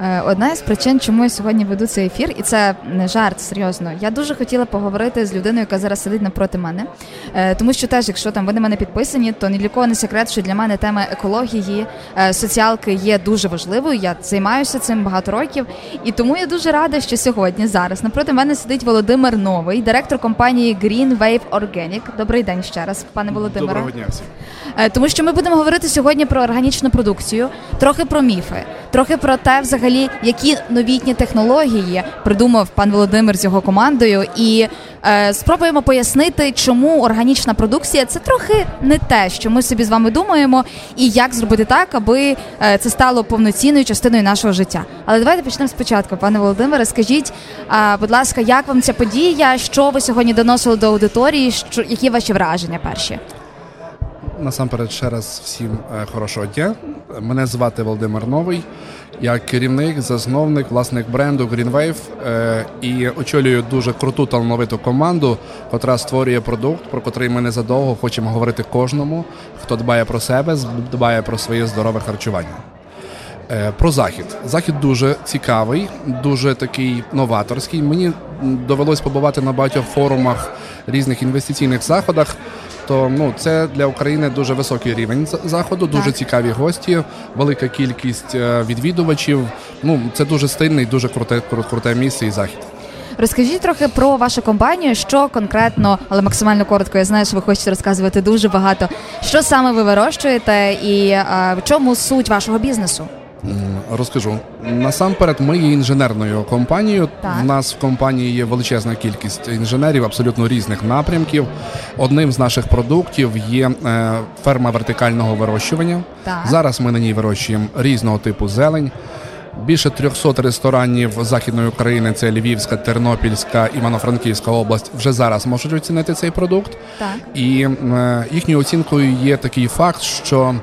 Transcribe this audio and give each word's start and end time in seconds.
Е, 0.00 0.20
одна 0.20 0.48
із 0.52 0.60
причин, 0.60 1.00
чому 1.00 1.22
я 1.22 1.30
сьогодні 1.30 1.64
веду 1.64 1.86
цей 1.86 2.06
ефір, 2.06 2.34
і 2.38 2.42
це 2.42 2.74
не 2.84 3.08
жарт, 3.08 3.40
серйозно. 3.40 3.92
Я 4.00 4.10
дуже 4.10 4.34
хотіла 4.34 4.64
поговорити 4.64 5.26
з 5.26 5.34
людиною, 5.34 5.60
яка 5.60 5.78
зараз 5.78 6.02
сидить 6.02 6.22
напроти 6.22 6.58
мене. 6.58 6.84
Е, 7.34 7.54
тому 7.54 7.72
що 7.72 7.86
теж, 7.86 8.08
якщо 8.08 8.30
там 8.30 8.46
ви 8.46 8.52
на 8.52 8.60
мене 8.60 8.76
підписані, 8.76 9.32
то 9.32 9.48
ні 9.48 9.58
для 9.58 9.68
кого 9.68 9.86
не 9.86 9.94
секрет, 9.94 10.30
що 10.30 10.42
для 10.42 10.54
мене 10.54 10.76
тема 10.76 11.06
екології, 11.10 11.86
е, 12.18 12.32
соціалки 12.32 12.92
є 12.92 13.18
дуже 13.18 13.48
важливою. 13.48 13.98
Я 13.98 14.16
займаюся 14.22 14.78
цим 14.78 15.04
багато 15.04 15.32
років. 15.32 15.66
І 16.04 16.12
тому 16.12 16.36
я 16.36 16.46
дуже 16.46 16.72
рада, 16.72 17.00
що 17.00 17.16
сьогодні 17.16 17.66
зараз 17.66 18.04
напроти 18.04 18.32
мене 18.32 18.54
сидить 18.54 18.82
Володимир 18.82 19.38
Новий, 19.38 19.82
директор 19.82 20.18
компанії 20.18 20.76
Green 20.82 21.18
Wave 21.18 21.40
Organic. 21.50 22.02
Добрий 22.18 22.42
день 22.42 22.62
ще 22.62 22.84
раз, 22.84 23.04
пане 23.12 23.32
Володимире. 23.32 23.66
Доброго 23.66 23.90
дня 23.90 24.04
всім. 24.08 24.26
Тому 24.92 25.08
що 25.08 25.24
ми 25.24 25.32
будемо 25.32 25.56
говорити 25.56 25.88
сьогодні 25.88 26.26
про 26.26 26.42
органічну 26.42 26.90
продукцію, 26.90 27.48
трохи 27.78 28.04
про 28.04 28.22
міфи, 28.22 28.64
трохи 28.90 29.16
про 29.16 29.36
те, 29.36 29.60
взагалі, 29.60 29.83
які 30.22 30.56
новітні 30.70 31.14
технології 31.14 32.02
придумав 32.24 32.68
пан 32.68 32.90
Володимир 32.90 33.36
з 33.36 33.44
його 33.44 33.60
командою, 33.60 34.24
і 34.36 34.66
е, 35.06 35.34
спробуємо 35.34 35.82
пояснити, 35.82 36.52
чому 36.52 37.02
органічна 37.02 37.54
продукція 37.54 38.04
це 38.04 38.18
трохи 38.18 38.66
не 38.82 38.98
те, 38.98 39.30
що 39.30 39.50
ми 39.50 39.62
собі 39.62 39.84
з 39.84 39.88
вами 39.88 40.10
думаємо, 40.10 40.64
і 40.96 41.08
як 41.08 41.34
зробити 41.34 41.64
так, 41.64 41.88
аби 41.92 42.36
е, 42.62 42.78
це 42.78 42.90
стало 42.90 43.24
повноцінною 43.24 43.84
частиною 43.84 44.22
нашого 44.22 44.52
життя. 44.52 44.84
Але 45.04 45.18
давайте 45.18 45.42
почнемо 45.42 45.68
спочатку, 45.68 46.16
пане 46.16 46.38
Володимире. 46.38 46.84
Скажіть, 46.84 47.32
е, 47.72 47.96
будь 48.00 48.10
ласка, 48.10 48.40
як 48.40 48.68
вам 48.68 48.82
ця 48.82 48.92
подія? 48.92 49.58
Що 49.58 49.90
ви 49.90 50.00
сьогодні 50.00 50.34
доносили 50.34 50.76
до 50.76 50.86
аудиторії? 50.86 51.50
Що 51.50 51.82
які 51.82 52.10
ваші 52.10 52.32
враження 52.32 52.78
перші? 52.78 53.18
Насамперед, 54.40 54.92
ще 54.92 55.10
раз 55.10 55.40
всім 55.44 55.78
е, 55.94 56.06
хорошого 56.12 56.46
дня. 56.46 56.74
Мене 57.20 57.46
звати 57.46 57.82
Володимир 57.82 58.26
Новий. 58.26 58.62
Я 59.20 59.38
керівник, 59.38 60.00
засновник, 60.00 60.70
власник 60.70 61.10
бренду 61.10 61.46
GreenWave 61.46 61.96
е, 62.26 62.66
і 62.80 63.08
очолюю 63.08 63.64
дуже 63.70 63.92
круту 63.92 64.26
талановиту 64.26 64.78
команду, 64.78 65.38
котра 65.70 65.98
створює 65.98 66.40
продукт, 66.40 66.84
про 66.90 67.00
котрий 67.00 67.28
ми 67.28 67.40
незадовго 67.40 67.94
хочемо 67.94 68.30
говорити 68.30 68.64
кожному, 68.72 69.24
хто 69.62 69.76
дбає 69.76 70.04
про 70.04 70.20
себе, 70.20 70.56
дбає 70.92 71.22
про 71.22 71.38
своє 71.38 71.66
здорове 71.66 72.00
харчування. 72.00 72.73
Е, 73.50 73.72
про 73.78 73.90
захід. 73.90 74.24
Захід 74.44 74.80
дуже 74.80 75.16
цікавий, 75.24 75.88
дуже 76.06 76.54
такий 76.54 77.04
новаторський. 77.12 77.82
Мені 77.82 78.12
довелось 78.42 79.00
побувати 79.00 79.40
на 79.40 79.52
багатьох 79.52 79.84
форумах 79.84 80.52
різних 80.86 81.22
інвестиційних 81.22 81.82
заходах. 81.82 82.36
То 82.86 83.08
ну 83.16 83.34
це 83.36 83.66
для 83.74 83.86
України 83.86 84.30
дуже 84.30 84.54
високий 84.54 84.94
рівень 84.94 85.28
заходу, 85.44 85.86
дуже 85.86 86.04
так. 86.04 86.14
цікаві 86.14 86.50
гості, 86.50 87.02
велика 87.36 87.68
кількість 87.68 88.34
е, 88.34 88.62
відвідувачів. 88.68 89.48
Ну 89.82 90.00
це 90.12 90.24
дуже 90.24 90.48
стильний, 90.48 90.86
дуже 90.86 91.08
круте, 91.08 91.42
круте 91.70 91.94
місце 91.94 92.26
і 92.26 92.30
захід. 92.30 92.58
Розкажіть 93.18 93.60
трохи 93.60 93.88
про 93.88 94.16
вашу 94.16 94.42
компанію, 94.42 94.94
що 94.94 95.28
конкретно, 95.28 95.98
але 96.08 96.22
максимально 96.22 96.64
коротко. 96.64 96.98
Я 96.98 97.04
знаю, 97.04 97.24
що 97.24 97.36
ви 97.36 97.42
хочете 97.42 97.70
розказувати 97.70 98.22
дуже 98.22 98.48
багато. 98.48 98.88
Що 99.22 99.42
саме 99.42 99.72
ви 99.72 99.82
вирощуєте, 99.82 100.72
і 100.72 101.12
а, 101.12 101.54
в 101.54 101.64
чому 101.64 101.96
суть 101.96 102.28
вашого 102.28 102.58
бізнесу? 102.58 103.08
Розкажу 103.92 104.38
насамперед, 104.62 105.36
ми 105.40 105.58
є 105.58 105.72
інженерною 105.72 106.42
компанією. 106.42 107.08
Так. 107.20 107.36
У 107.42 107.44
нас 107.44 107.74
в 107.74 107.78
компанії 107.78 108.32
є 108.32 108.44
величезна 108.44 108.94
кількість 108.94 109.48
інженерів 109.48 110.04
абсолютно 110.04 110.48
різних 110.48 110.82
напрямків. 110.82 111.46
Одним 111.96 112.32
з 112.32 112.38
наших 112.38 112.68
продуктів 112.68 113.30
є 113.48 113.70
е, 113.86 114.12
ферма 114.44 114.70
вертикального 114.70 115.34
вирощування. 115.34 116.02
Так. 116.24 116.46
Зараз 116.46 116.80
ми 116.80 116.92
на 116.92 116.98
ній 116.98 117.12
вирощуємо 117.12 117.66
різного 117.76 118.18
типу 118.18 118.48
зелень. 118.48 118.90
Більше 119.64 119.90
300 119.90 120.42
ресторанів 120.42 121.12
західної 121.20 121.68
України 121.68 122.12
це 122.12 122.30
Львівська, 122.30 122.76
Тернопільська, 122.76 123.66
Івано-Франківська 123.66 124.50
область. 124.50 124.90
Вже 124.98 125.12
зараз 125.12 125.46
можуть 125.46 125.72
оцінити 125.72 126.14
цей 126.14 126.30
продукт. 126.30 126.76
Так. 126.98 127.14
І 127.34 127.62
е, 127.62 128.24
їхньою 128.32 128.58
оцінкою 128.60 129.12
є 129.22 129.36
такий 129.36 129.66
факт, 129.66 130.02
що 130.02 130.54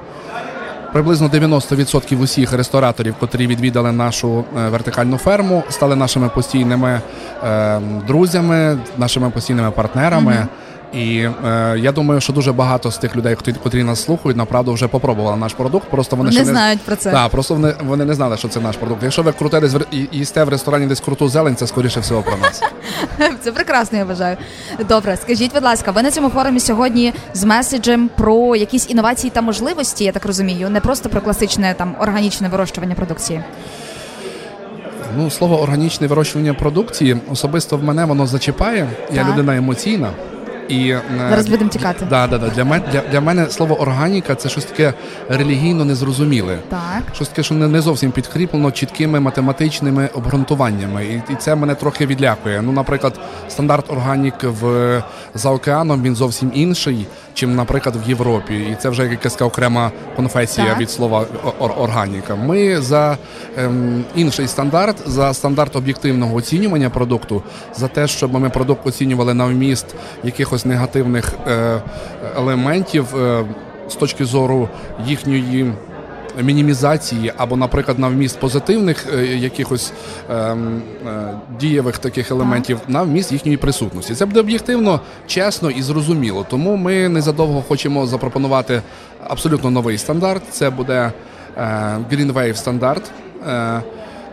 Приблизно 0.93 1.27
90% 1.27 2.21
усіх 2.21 2.53
рестораторів, 2.53 3.15
котрі 3.19 3.47
відвідали 3.47 3.91
нашу 3.91 4.45
е, 4.57 4.69
вертикальну 4.69 5.17
ферму, 5.17 5.63
стали 5.69 5.95
нашими 5.95 6.29
постійними 6.29 7.01
е, 7.43 7.79
друзями, 8.07 8.77
нашими 8.97 9.29
постійними 9.29 9.71
партнерами. 9.71 10.31
Mm-hmm. 10.31 10.47
І 10.93 11.27
е, 11.45 11.75
я 11.77 11.91
думаю, 11.91 12.21
що 12.21 12.33
дуже 12.33 12.51
багато 12.51 12.91
з 12.91 12.97
тих 12.97 13.15
людей, 13.15 13.35
хто 13.35 13.53
котрі 13.53 13.83
нас 13.83 14.03
слухають, 14.03 14.37
направду 14.37 14.73
вже 14.73 14.87
попробували 14.87 15.37
наш 15.37 15.53
продукт. 15.53 15.89
Просто 15.89 16.15
вони 16.15 16.29
не 16.29 16.35
ще 16.35 16.45
знають 16.45 16.81
про 16.81 16.95
це. 16.95 17.11
Так, 17.11 17.31
просто 17.31 17.53
вони 17.53 17.73
вони 17.83 18.05
не 18.05 18.13
знали, 18.13 18.37
що 18.37 18.47
це 18.47 18.59
наш 18.59 18.77
продукт. 18.77 19.03
Якщо 19.03 19.23
ви 19.23 19.31
круте 19.31 19.59
десь 19.59 19.75
і 19.91 20.07
їсте 20.11 20.43
в 20.43 20.49
ресторані 20.49 20.85
десь 20.87 20.99
круту 20.99 21.29
зелень, 21.29 21.55
це 21.55 21.67
скоріше 21.67 21.99
всього 21.99 22.21
про 22.21 22.37
нас. 22.37 22.61
Це 23.41 23.51
прекрасно, 23.51 23.97
я 23.97 24.05
вважаю. 24.05 24.37
Добре, 24.89 25.17
скажіть, 25.17 25.53
будь 25.53 25.63
ласка, 25.63 25.91
ви 25.91 26.01
на 26.01 26.11
цьому 26.11 26.29
форумі 26.29 26.59
сьогодні 26.59 27.13
з 27.33 27.43
меседжем 27.43 28.09
про 28.17 28.55
якісь 28.55 28.89
інновації 28.89 29.31
та 29.31 29.41
можливості, 29.41 30.03
я 30.03 30.11
так 30.11 30.25
розумію, 30.25 30.69
не 30.69 30.79
просто 30.79 31.09
про 31.09 31.21
класичне 31.21 31.73
там 31.73 31.95
органічне 31.99 32.49
вирощування 32.49 32.95
продукції. 32.95 33.43
Ну, 35.17 35.29
слово 35.29 35.61
органічне 35.61 36.07
вирощування 36.07 36.53
продукції 36.53 37.17
особисто 37.31 37.77
в 37.77 37.83
мене 37.83 38.05
воно 38.05 38.27
зачіпає. 38.27 38.89
Так. 39.07 39.17
Я 39.17 39.29
людина 39.29 39.57
емоційна. 39.57 40.11
І 40.71 40.89
е, 40.89 41.01
зараз 41.29 41.47
будемо 41.47 41.69
тікати. 41.69 42.05
Да, 42.09 42.27
да, 42.27 42.37
да. 42.37 42.49
Для 42.49 42.65
мене 42.65 42.83
для, 42.91 43.01
для 43.11 43.21
мене 43.21 43.49
слово 43.49 43.81
органіка 43.81 44.35
це 44.35 44.49
щось 44.49 44.65
таке 44.65 44.93
релігійно 45.29 45.85
незрозуміле. 45.85 46.57
Так. 46.69 47.03
Щось 47.15 47.27
таке, 47.27 47.43
що 47.43 47.55
не, 47.55 47.67
не 47.67 47.81
зовсім 47.81 48.11
підкріплено 48.11 48.71
чіткими 48.71 49.19
математичними 49.19 50.09
обґрунтуваннями. 50.13 51.05
І, 51.05 51.33
і 51.33 51.35
це 51.35 51.55
мене 51.55 51.75
трохи 51.75 52.05
відлякує. 52.05 52.61
Ну, 52.61 52.71
наприклад, 52.71 53.19
стандарт 53.49 53.91
органік 53.91 54.35
в 54.43 55.03
за 55.33 55.49
океаном 55.49 56.03
він 56.03 56.15
зовсім 56.15 56.51
інший, 56.53 57.07
чим, 57.33 57.55
наприклад, 57.55 57.95
в 58.05 58.09
Європі. 58.09 58.53
І 58.53 58.75
це 58.75 58.89
вже 58.89 59.03
якась 59.07 59.41
окрема 59.41 59.91
конфесія 60.15 60.67
так. 60.67 60.79
від 60.79 60.89
слова 60.89 61.25
органіка. 61.59 62.35
Ми 62.35 62.81
за 62.81 63.17
ем, 63.57 64.03
інший 64.15 64.47
стандарт, 64.47 64.97
за 65.05 65.33
стандарт 65.33 65.75
об'єктивного 65.75 66.35
оцінювання 66.35 66.89
продукту, 66.89 67.43
за 67.75 67.87
те, 67.87 68.07
щоб 68.07 68.33
ми 68.33 68.49
продукт 68.49 68.87
оцінювали 68.87 69.33
на 69.33 69.45
вміст 69.45 69.85
якихось 70.23 70.60
якихось 70.61 70.65
негативних 70.65 71.33
е, 71.47 71.81
елементів 72.35 73.15
е, 73.15 73.45
з 73.89 73.95
точки 73.95 74.25
зору 74.25 74.69
їхньої. 75.05 75.73
Мінімізації 76.41 77.33
або, 77.37 77.57
наприклад, 77.57 77.99
на 77.99 78.07
вміст 78.07 78.39
позитивних 78.39 79.05
е, 79.13 79.25
якихось 79.25 79.91
е, 80.29 80.33
е, 80.33 80.55
дієвих 81.59 81.97
таких 81.97 82.31
елементів 82.31 82.79
на 82.87 83.03
вміст 83.03 83.31
їхньої 83.31 83.57
присутності. 83.57 84.15
Це 84.15 84.25
буде 84.25 84.39
об'єктивно, 84.39 85.01
чесно 85.27 85.69
і 85.69 85.81
зрозуміло. 85.81 86.45
Тому 86.49 86.75
ми 86.75 87.09
незадовго 87.09 87.61
хочемо 87.61 88.07
запропонувати 88.07 88.81
абсолютно 89.27 89.69
новий 89.69 89.97
стандарт. 89.97 90.43
Це 90.51 90.69
буде 90.69 91.11
е, 91.57 91.61
Green 92.11 92.33
Wave 92.33 92.55
стандарт. 92.55 93.11
Е, 93.47 93.81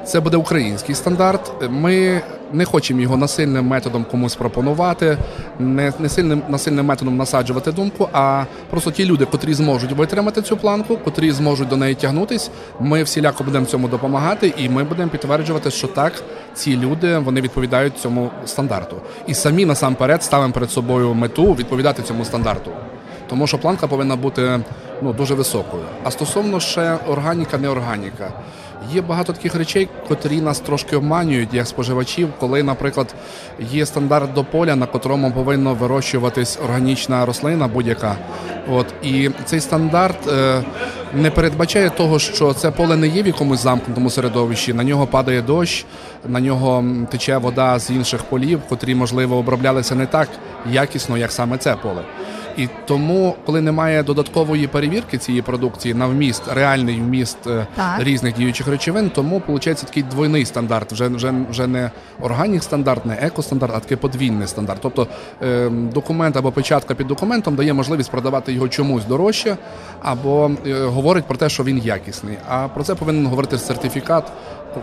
це 0.07 0.21
буде 0.21 0.37
український 0.37 0.95
стандарт. 0.95 1.53
Ми 1.71 2.23
не 2.53 2.65
хочемо 2.65 3.01
його 3.01 3.17
насильним 3.17 3.67
методом 3.67 4.05
комусь 4.11 4.35
пропонувати, 4.35 5.19
не 5.59 6.09
сильним 6.09 6.43
насильним 6.49 6.87
методом 6.87 7.17
насаджувати 7.17 7.73
думку. 7.73 8.09
А 8.13 8.45
просто 8.71 8.91
ті 8.91 9.05
люди, 9.05 9.25
котрі 9.25 9.55
зможуть 9.55 9.93
витримати 9.93 10.43
цю 10.43 10.57
планку, 10.57 10.97
котрі 10.97 11.33
зможуть 11.33 11.69
до 11.69 11.77
неї 11.77 11.95
тягнутись. 11.95 12.51
Ми 12.81 13.03
всіляко 13.03 13.45
будемо 13.45 13.67
цьому 13.67 13.89
допомагати, 13.89 14.55
і 14.59 14.69
ми 14.69 14.85
будемо 14.85 15.11
підтверджувати, 15.11 15.71
що 15.71 15.87
так 15.87 16.13
ці 16.55 16.77
люди 16.77 17.19
вони 17.19 17.41
відповідають 17.41 17.99
цьому 17.99 18.31
стандарту. 18.47 18.97
І 19.27 19.35
самі 19.35 19.65
насамперед 19.65 20.23
ставимо 20.23 20.53
перед 20.53 20.71
собою 20.71 21.15
мету 21.15 21.55
відповідати 21.55 22.03
цьому 22.03 22.25
стандарту. 22.25 22.71
Тому 23.29 23.47
що 23.47 23.59
планка 23.59 23.87
повинна 23.87 24.17
бути 24.17 24.61
ну 25.03 25.13
дуже 25.13 25.35
високою. 25.35 25.83
А 26.05 26.11
стосовно 26.11 26.61
ще 26.61 26.99
органіка, 27.09 27.59
неорганіка. 27.59 28.33
Є 28.93 29.03
багато 29.03 29.33
таких 29.33 29.55
речей, 29.55 29.89
котрі 30.09 30.41
нас 30.41 30.61
трошки 30.61 30.97
обманюють 30.97 31.55
як 31.55 31.67
споживачів, 31.67 32.29
коли, 32.41 32.63
наприклад, 32.63 33.15
є 33.71 33.87
стандарт 33.87 34.35
до 34.35 34.45
поля, 34.45 34.77
на 34.77 34.87
котрому 34.87 35.33
повинна 35.33 35.73
вирощуватись 35.73 36.59
органічна 36.65 37.27
рослина 37.27 37.69
будь-яка. 37.69 38.17
От 38.71 38.87
і 39.03 39.31
цей 39.45 39.61
стандарт 39.61 40.29
е, 40.29 40.63
не 41.15 41.31
передбачає 41.31 41.91
того, 41.91 42.19
що 42.19 42.55
це 42.55 42.71
поле 42.71 42.97
не 42.97 43.09
є 43.09 43.23
в 43.23 43.27
якомусь 43.27 43.63
замкнутому 43.63 44.11
середовищі. 44.11 44.73
На 44.73 44.85
нього 44.85 45.07
падає 45.07 45.43
дощ, 45.43 45.87
на 46.29 46.41
нього 46.41 46.85
тече 47.11 47.37
вода 47.37 47.79
з 47.79 47.91
інших 47.91 48.23
полів, 48.23 48.61
котрі 48.69 48.95
можливо 48.95 49.37
оброблялися 49.37 49.95
не 49.95 50.07
так 50.07 50.29
якісно, 50.71 51.19
як 51.19 51.33
саме 51.33 51.59
це 51.59 51.77
поле. 51.77 52.03
І 52.59 52.69
тому, 52.87 53.35
коли 53.47 53.61
немає 53.61 54.03
додаткової 54.03 54.67
перевірки 54.67 55.19
цієї 55.19 55.43
продукції 55.43 55.95
на 55.95 56.07
вміст, 56.07 56.43
реальний 56.53 56.97
вміст 57.01 57.39
е, 57.47 57.67
так. 57.77 57.95
різних 57.99 58.35
діючих 58.35 58.69
речовин, 58.69 59.11
тому 59.11 59.43
виходить 59.47 59.85
такий 59.87 60.03
двойний 60.03 60.45
стандарт. 60.45 60.93
Вже 60.93 61.09
вже 61.09 61.35
вже 61.51 61.67
не 61.67 61.91
органік 62.21 62.63
стандарт, 62.63 63.07
не 63.07 63.15
екостандарт, 63.15 63.73
а 63.77 63.81
такий 63.81 63.97
подвійний 63.97 64.47
стандарт. 64.49 64.79
Тобто 64.83 65.07
е, 65.43 65.69
документ 65.71 66.37
або 66.37 66.53
печатка 66.53 66.95
під 66.95 67.07
документом 67.07 67.57
дає 67.57 67.73
можливість 67.73 68.11
продавати 68.11 68.53
його 68.53 68.69
чомусь 68.69 69.05
дорожче, 69.05 69.57
або 70.03 70.51
е, 70.67 70.85
говорить 70.85 71.25
про 71.25 71.37
те, 71.37 71.49
що 71.49 71.65
він 71.65 71.79
якісний. 71.79 72.37
А 72.49 72.69
про 72.69 72.85
це 72.85 72.95
повинен 72.95 73.27
говорити 73.27 73.59
сертифікат 73.59 74.33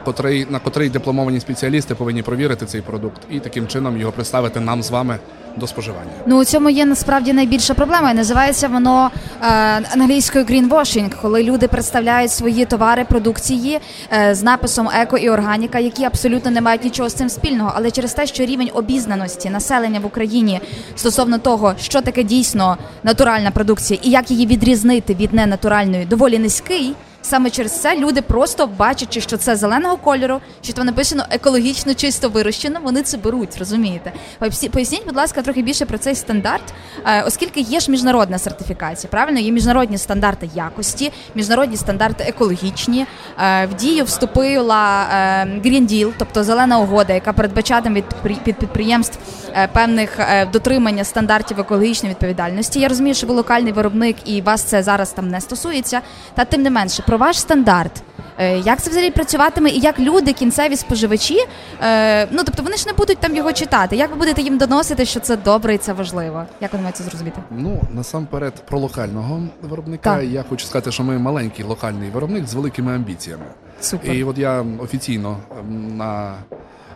котрий 0.05 0.47
на 0.49 0.59
котрий 0.59 0.89
дипломовані 0.89 1.39
спеціалісти 1.39 1.95
повинні 1.95 2.21
провірити 2.21 2.65
цей 2.65 2.81
продукт 2.81 3.21
і 3.29 3.39
таким 3.39 3.67
чином 3.67 3.97
його 3.97 4.11
представити 4.11 4.59
нам 4.59 4.83
з 4.83 4.91
вами 4.91 5.19
до 5.57 5.67
споживання. 5.67 6.11
Ну 6.25 6.39
у 6.39 6.45
цьому 6.45 6.69
є 6.69 6.85
насправді 6.85 7.33
найбільша 7.33 7.73
проблема. 7.73 8.13
Називається 8.13 8.67
воно 8.67 9.11
е, 9.41 9.45
англійською 9.93 10.45
greenwashing, 10.45 11.13
коли 11.21 11.43
люди 11.43 11.67
представляють 11.67 12.31
свої 12.31 12.65
товари 12.65 13.05
продукції 13.05 13.79
е, 14.13 14.35
з 14.35 14.43
написом 14.43 14.89
еко 15.01 15.17
і 15.17 15.29
органіка, 15.29 15.79
які 15.79 16.03
абсолютно 16.03 16.51
не 16.51 16.61
мають 16.61 16.83
нічого 16.83 17.09
з 17.09 17.13
цим 17.13 17.29
спільного. 17.29 17.71
Але 17.75 17.91
через 17.91 18.13
те, 18.13 18.27
що 18.27 18.45
рівень 18.45 18.69
обізнаності 18.73 19.49
населення 19.49 19.99
в 19.99 20.05
Україні 20.05 20.61
стосовно 20.95 21.38
того, 21.38 21.73
що 21.77 22.01
таке 22.01 22.23
дійсно 22.23 22.77
натуральна 23.03 23.51
продукція 23.51 23.99
і 24.03 24.09
як 24.09 24.31
її 24.31 24.45
відрізнити 24.45 25.13
від 25.13 25.33
ненатуральної, 25.33 26.05
доволі 26.05 26.39
низький. 26.39 26.95
Саме 27.25 27.50
через 27.50 27.81
це 27.81 27.98
люди 27.98 28.22
просто 28.22 28.68
бачачи, 28.68 29.22
що 29.22 29.38
це 29.38 29.56
зеленого 29.56 29.98
кольору, 29.98 30.42
що 30.62 30.74
там 30.74 30.86
написано 30.86 31.25
екологічно 31.30 31.94
чисто 31.94 32.30
вирощено, 32.30 32.80
вони 32.83 33.01
це 33.01 33.18
беруть, 33.18 33.57
розумієте? 33.60 34.12
Поясніть, 34.72 35.06
будь 35.06 35.16
ласка, 35.16 35.42
трохи 35.42 35.62
більше 35.62 35.86
про 35.86 35.98
цей 35.98 36.16
стандарт, 36.16 36.63
е, 37.06 37.24
оскільки 37.24 37.60
є 37.60 37.80
ж 37.80 37.92
міжнародна 37.92 38.38
сертифікація, 38.38 39.12
правильно 39.12 39.39
є 39.39 39.51
міжнародні 39.51 39.98
стандарти 39.98 40.50
якості, 40.56 41.12
міжнародні 41.36 41.77
стандарти 41.77 42.24
екологічні. 42.24 43.06
Е, 43.39 43.66
в 43.66 43.74
дію 43.74 44.04
вступила 44.04 45.07
е, 45.13 45.45
Green 45.45 45.89
Deal, 45.92 46.12
тобто 46.18 46.44
зелена 46.44 46.80
угода, 46.80 47.13
яка 47.13 47.33
передбачатиме 47.33 48.04
від 48.25 48.39
підприємств 48.44 49.19
певних 49.74 50.19
дотримання 50.54 51.04
стандартів 51.04 51.60
екологічної 51.60 52.13
відповідальності. 52.16 52.80
Я 52.80 52.88
розумію, 52.88 53.16
що 53.16 53.27
ви 53.27 53.33
локальний 53.33 53.74
виробник 53.74 54.16
і 54.25 54.42
вас 54.42 54.63
це 54.63 54.83
зараз 54.83 55.12
там 55.12 55.27
не 55.27 55.42
стосується, 55.42 56.01
та 56.33 56.45
тим 56.45 56.62
не 56.62 56.69
менше 56.69 57.04
про 57.15 57.27
ваш 57.27 57.39
стандарт. 57.39 58.03
Е, 58.38 58.59
як 58.59 58.81
це 58.81 58.89
взагалі 58.89 59.12
працюватиме, 59.12 59.69
і 59.69 59.79
як 59.79 60.00
люди, 60.00 60.33
кінцеві 60.33 60.75
споживачі, 60.75 61.38
е, 61.81 62.27
ну 62.31 62.44
тобто 62.45 62.63
вони 62.63 62.77
ж 62.77 62.88
не 62.88 62.94
будуть 62.94 63.17
там 63.17 63.35
його 63.35 63.53
читати. 63.53 63.95
Як 63.95 64.12
ви 64.12 64.15
будете 64.15 64.41
їм 64.41 64.57
доносити, 64.57 65.06
що 65.06 65.19
це 65.19 65.38
добре 65.38 65.75
і 65.75 65.77
це 65.77 65.94
важливо? 65.94 66.44
Як 66.62 66.71
вони 66.71 66.83
мають 66.83 66.95
це 66.95 67.03
зрозуміти? 67.03 67.41
Ну 67.51 67.81
насамперед 67.94 68.53
про 68.65 68.79
локального 68.79 69.41
виробника. 69.62 70.15
Так. 70.15 70.23
Я 70.23 70.44
хочу 70.50 70.65
сказати, 70.65 70.91
що 70.91 71.03
ми 71.03 71.17
маленький 71.17 71.65
локальний 71.65 72.09
виробник 72.09 72.47
з 72.47 72.53
великими 72.53 72.95
амбіціями. 72.95 73.45
Супер. 73.81 74.13
І 74.13 74.23
от 74.23 74.38
я 74.38 74.65
офіційно 74.79 75.38
на 75.71 76.33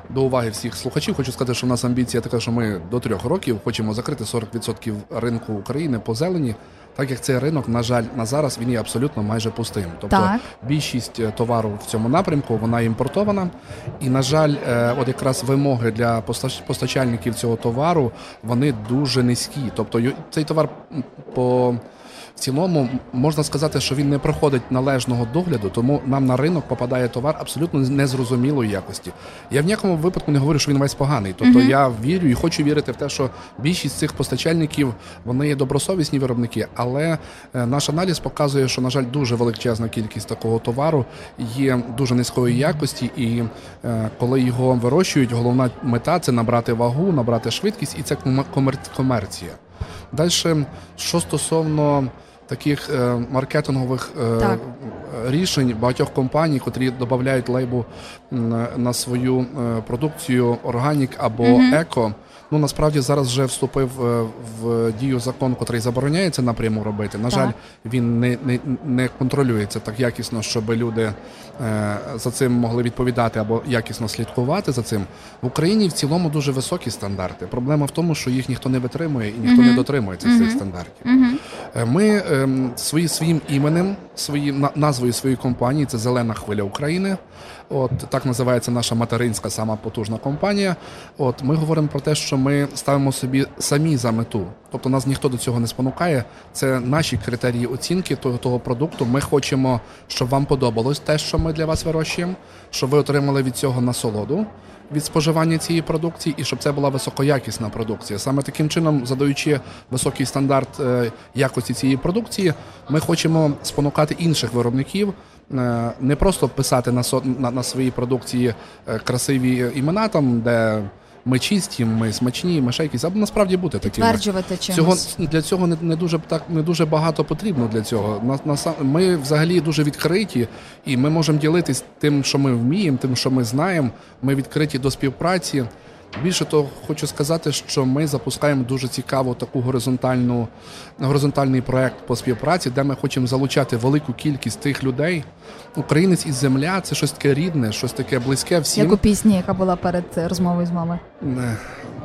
до 0.10 0.21
уваги 0.21 0.50
всіх 0.50 0.75
слухачів 0.75 1.16
хочу 1.16 1.31
сказати, 1.31 1.54
що 1.54 1.68
в 1.68 1.69
нас 1.69 1.86
амбіція 1.86 2.21
така, 2.21 2.39
що 2.39 2.51
ми 2.51 2.81
до 2.92 3.00
трьох 3.00 3.25
років 3.25 3.60
хочемо 3.63 3.94
закрити 3.94 4.24
40% 4.24 4.94
ринку 5.10 5.54
України 5.54 6.00
по 6.00 6.16
зелені 6.16 6.56
так 6.95 7.12
як 7.12 7.21
цей 7.21 7.39
ринок, 7.39 7.68
на 7.68 7.83
жаль, 7.83 8.03
на 8.15 8.25
зараз 8.25 8.59
він 8.62 8.71
є 8.71 8.80
абсолютно 8.80 9.24
майже 9.24 9.50
пустим. 9.50 9.86
Тобто 10.00 10.18
так. 10.18 10.39
більшість 10.68 11.19
е, 11.19 11.31
товару 11.31 11.80
в 11.83 11.86
цьому 11.86 12.09
напрямку 12.09 12.57
вона 12.57 12.81
імпортована, 12.81 13.50
і 14.01 14.09
на 14.09 14.21
жаль, 14.21 14.56
е, 14.69 14.95
от 15.00 15.07
якраз 15.07 15.44
вимоги 15.44 15.91
для 15.91 16.21
постачальників 16.68 17.36
цього 17.36 17.56
товару 17.56 18.12
вони 18.44 18.74
дуже 18.89 19.24
низькі. 19.24 19.71
Тобто 19.75 20.01
цей 20.31 20.44
товар 20.44 20.69
по 21.33 21.75
в 22.39 22.41
цілому 22.41 22.89
можна 23.13 23.44
сказати, 23.44 23.81
що 23.81 23.95
він 23.95 24.09
не 24.09 24.19
проходить 24.19 24.71
належного 24.71 25.27
догляду, 25.33 25.69
тому 25.69 26.01
нам 26.06 26.25
на 26.25 26.38
ринок 26.38 26.68
попадає 26.68 27.07
товар 27.07 27.36
абсолютно 27.39 27.80
незрозумілої 27.80 28.71
якості. 28.71 29.12
Я 29.51 29.62
в 29.62 29.65
ніякому 29.65 29.95
випадку 29.95 30.31
не 30.31 30.39
говорю, 30.39 30.59
що 30.59 30.71
він 30.71 30.80
весь 30.80 30.94
поганий. 30.94 31.36
Тобто 31.38 31.59
uh-huh. 31.59 31.69
я 31.69 31.91
вірю 32.03 32.27
і 32.27 32.33
хочу 32.33 32.63
вірити 32.63 32.91
в 32.91 32.95
те, 32.95 33.09
що 33.09 33.30
більшість 33.57 33.97
цих 33.97 34.13
постачальників 34.13 34.94
вони 35.25 35.47
є 35.47 35.56
добросовісні 35.56 36.19
виробники, 36.19 36.68
але 36.75 37.18
е, 37.53 37.65
наш 37.65 37.89
аналіз 37.89 38.19
показує, 38.19 38.68
що 38.68 38.81
на 38.81 38.89
жаль, 38.89 39.06
дуже 39.13 39.35
величезна 39.35 39.89
кількість 39.89 40.27
такого 40.27 40.59
товару 40.59 41.06
є 41.56 41.80
дуже 41.97 42.15
низької 42.15 42.57
якості, 42.57 43.12
і 43.18 43.44
е, 43.85 44.09
коли 44.19 44.42
його 44.42 44.74
вирощують, 44.74 45.31
головна 45.31 45.69
мета 45.83 46.19
це 46.19 46.31
набрати 46.31 46.74
вагу, 46.74 47.12
набрати 47.12 47.51
швидкість, 47.51 48.00
і 48.00 48.01
це 48.01 48.18
комерція. 48.95 49.51
Далі, 50.12 50.30
що 50.95 51.19
стосовно 51.19 52.07
таких 52.50 52.90
е, 52.90 53.25
маркетингових 53.31 54.12
е, 54.22 54.40
так. 54.40 54.60
рішень 55.28 55.75
багатьох 55.80 56.13
компаній, 56.13 56.60
котрі 56.60 56.92
додають 56.92 57.50
лейбу 57.50 57.86
на 58.78 58.94
свою 58.94 59.40
е, 59.40 59.46
продукцію 59.88 60.57
органік 60.63 61.10
або 61.18 61.44
угу. 61.44 61.63
еко. 61.74 62.13
Ну 62.51 62.60
насправді 62.60 63.00
зараз 63.00 63.28
вже 63.28 63.46
вступив 63.46 64.06
е, 64.06 64.25
в 64.62 64.92
дію 65.00 65.19
закон, 65.19 65.56
котрий 65.56 65.80
забороняє 65.81 66.30
це 66.30 66.42
напряму 66.42 66.84
робити. 66.84 67.18
На 67.18 67.30
жаль, 67.30 67.50
він 67.86 68.19
не 68.19 68.38
не, 68.46 68.60
не 68.86 69.07
контролюється 69.07 69.80
так 69.80 70.00
якісно, 70.00 70.42
щоб 70.42 70.72
люди 70.72 71.13
е, 71.62 71.98
за 72.16 72.31
цим 72.31 72.52
могли 72.52 72.84
відповідати 72.84 73.40
або 73.40 73.62
якісно 73.68 74.07
слідкувати 74.07 74.72
за 74.72 74.81
цим. 74.81 75.06
В 75.42 75.48
Україні 75.48 75.88
в 75.88 75.92
цілому 75.92 76.30
дуже 76.30 76.52
високі 76.52 76.92
стандарти. 76.92 77.45
Проблема 77.45 77.86
в 77.86 77.92
тому, 77.92 78.16
що 78.16 78.30
їх 78.30 78.50
ніхто 78.50 78.69
не 78.69 78.80
витримує 78.80 79.30
і 79.30 79.40
ніхто 79.40 79.62
uh-huh. 79.62 79.66
не 79.66 79.74
дотримується 79.74 80.28
uh-huh. 80.28 80.38
цих 80.38 80.52
стандартів. 80.52 81.06
Uh-huh. 81.06 81.34
Ми 81.86 82.07
е, 82.07 82.50
свої 82.75 83.07
своїм 83.07 83.42
іменем, 83.50 83.95
свої 84.16 84.66
назвою 84.75 85.13
своєї 85.13 85.38
компанії 85.38 85.86
це 85.86 85.98
Зелена 85.98 86.33
хвиля 86.33 86.63
України. 86.63 87.18
От 87.69 87.92
так 88.10 88.25
називається 88.25 88.71
наша 88.71 88.95
материнська 88.95 89.50
сама 89.50 89.75
потужна 89.75 90.18
компанія. 90.18 90.75
От 91.18 91.44
ми 91.44 91.56
говоримо 91.56 91.88
про 91.88 92.00
те, 92.00 92.16
що 92.16 92.38
ми 92.38 92.68
ставимо 92.75 93.12
собі 93.12 93.45
самі 93.60 93.98
за 93.98 94.12
мету, 94.12 94.45
тобто 94.71 94.89
нас 94.89 95.07
ніхто 95.07 95.30
до 95.30 95.38
цього 95.38 95.60
не 95.60 95.68
спонукає. 95.68 96.24
Це 96.54 96.80
наші 96.80 97.19
критерії 97.25 97.66
оцінки 97.66 98.16
того 98.16 98.38
того 98.38 98.60
продукту. 98.60 99.06
Ми 99.06 99.21
хочемо, 99.21 99.81
щоб 100.07 100.30
вам 100.30 100.45
подобалось 100.45 101.00
те, 101.00 101.18
що 101.18 101.39
ми 101.39 101.54
для 101.54 101.66
вас 101.66 101.86
вирощуємо, 101.86 102.33
щоб 102.71 102.89
ви 102.89 102.98
отримали 102.98 103.44
від 103.44 103.56
цього 103.56 103.81
насолоду. 103.81 104.45
Від 104.91 105.06
споживання 105.06 105.57
цієї 105.57 105.81
продукції 105.81 106.36
і 106.38 106.44
щоб 106.44 106.59
це 106.59 106.71
була 106.71 106.89
високоякісна 106.89 107.69
продукція. 107.69 108.19
Саме 108.19 108.44
таким 108.44 108.69
чином, 108.69 109.06
задаючи 109.06 109.59
високий 109.91 110.25
стандарт 110.25 110.80
е, 110.80 111.12
якості 111.36 111.74
цієї 111.74 111.97
продукції, 111.97 112.53
ми 112.89 113.00
хочемо 113.00 113.51
спонукати 113.63 114.15
інших 114.19 114.53
виробників 114.53 115.13
Е, 115.53 115.91
не 116.00 116.15
просто 116.15 116.47
писати 116.47 116.91
на 116.91 117.03
на, 117.24 117.51
на 117.51 117.63
своїй 117.63 117.91
продукції 117.91 118.53
е, 118.88 119.00
красиві 119.00 119.71
імена, 119.75 120.07
там 120.07 120.41
де 120.41 120.83
ми 121.30 121.40
чисті, 121.40 121.86
ми 121.86 122.14
смачні, 122.14 122.62
ми 122.62 122.72
ще 122.72 122.84
якісь, 122.84 123.04
або 123.04 123.20
насправді 123.20 123.58
бути 123.58 123.80
такими. 123.80 124.08
Підтверджувати 124.08 124.58
Цього 124.58 124.96
для 125.18 125.42
цього 125.42 125.68
не 125.68 125.78
не 125.81 125.96
дуже 125.96 126.20
так 126.20 126.44
не 126.50 126.62
дуже 126.62 126.86
багато 126.86 127.24
потрібно 127.24 127.68
для 127.68 127.81
цього. 127.81 128.22
На, 128.24 128.54
на 128.54 128.74
ми 128.81 129.18
взагалі 129.18 129.62
дуже 129.62 129.84
відкриті, 129.84 130.48
і 130.86 130.98
ми 130.98 131.10
можемо 131.10 131.40
ділитись 131.40 131.84
тим, 132.00 132.24
що 132.24 132.38
ми 132.38 132.54
вміємо, 132.54 132.98
тим, 132.98 133.16
що 133.16 133.31
ми 133.31 133.44
знаємо. 133.44 133.90
Ми 134.22 134.36
відкриті 134.36 134.80
до 134.80 134.92
співпраці. 134.92 135.64
Більше 136.23 136.45
того, 136.45 136.69
хочу 136.87 137.07
сказати, 137.07 137.51
що 137.51 137.85
ми 137.85 138.07
запускаємо 138.07 138.63
дуже 138.63 138.87
цікаву 138.87 139.33
таку 139.33 139.61
горизонтальну 139.61 140.47
горизонтальний 140.99 141.61
проект 141.61 141.95
по 142.07 142.16
співпраці, 142.16 142.69
де 142.69 142.83
ми 142.83 142.95
хочемо 142.95 143.28
залучати 143.28 143.78
велику 143.78 144.13
кількість 144.13 144.59
тих 144.59 144.83
людей. 144.83 145.23
Українець 145.75 146.25
і 146.25 146.31
земля 146.31 146.81
це 146.81 146.95
щось 146.95 147.11
таке 147.11 147.33
рідне, 147.33 147.71
щось 147.71 147.94
таке 147.94 148.19
близьке. 148.19 148.59
всім. 148.59 148.83
Як 148.83 148.94
у 148.94 148.97
пісні, 148.97 149.35
яка 149.35 149.54
була 149.54 149.75
перед 149.75 150.06
розмовою 150.16 150.68
з 150.68 150.71
мамою. 150.71 150.99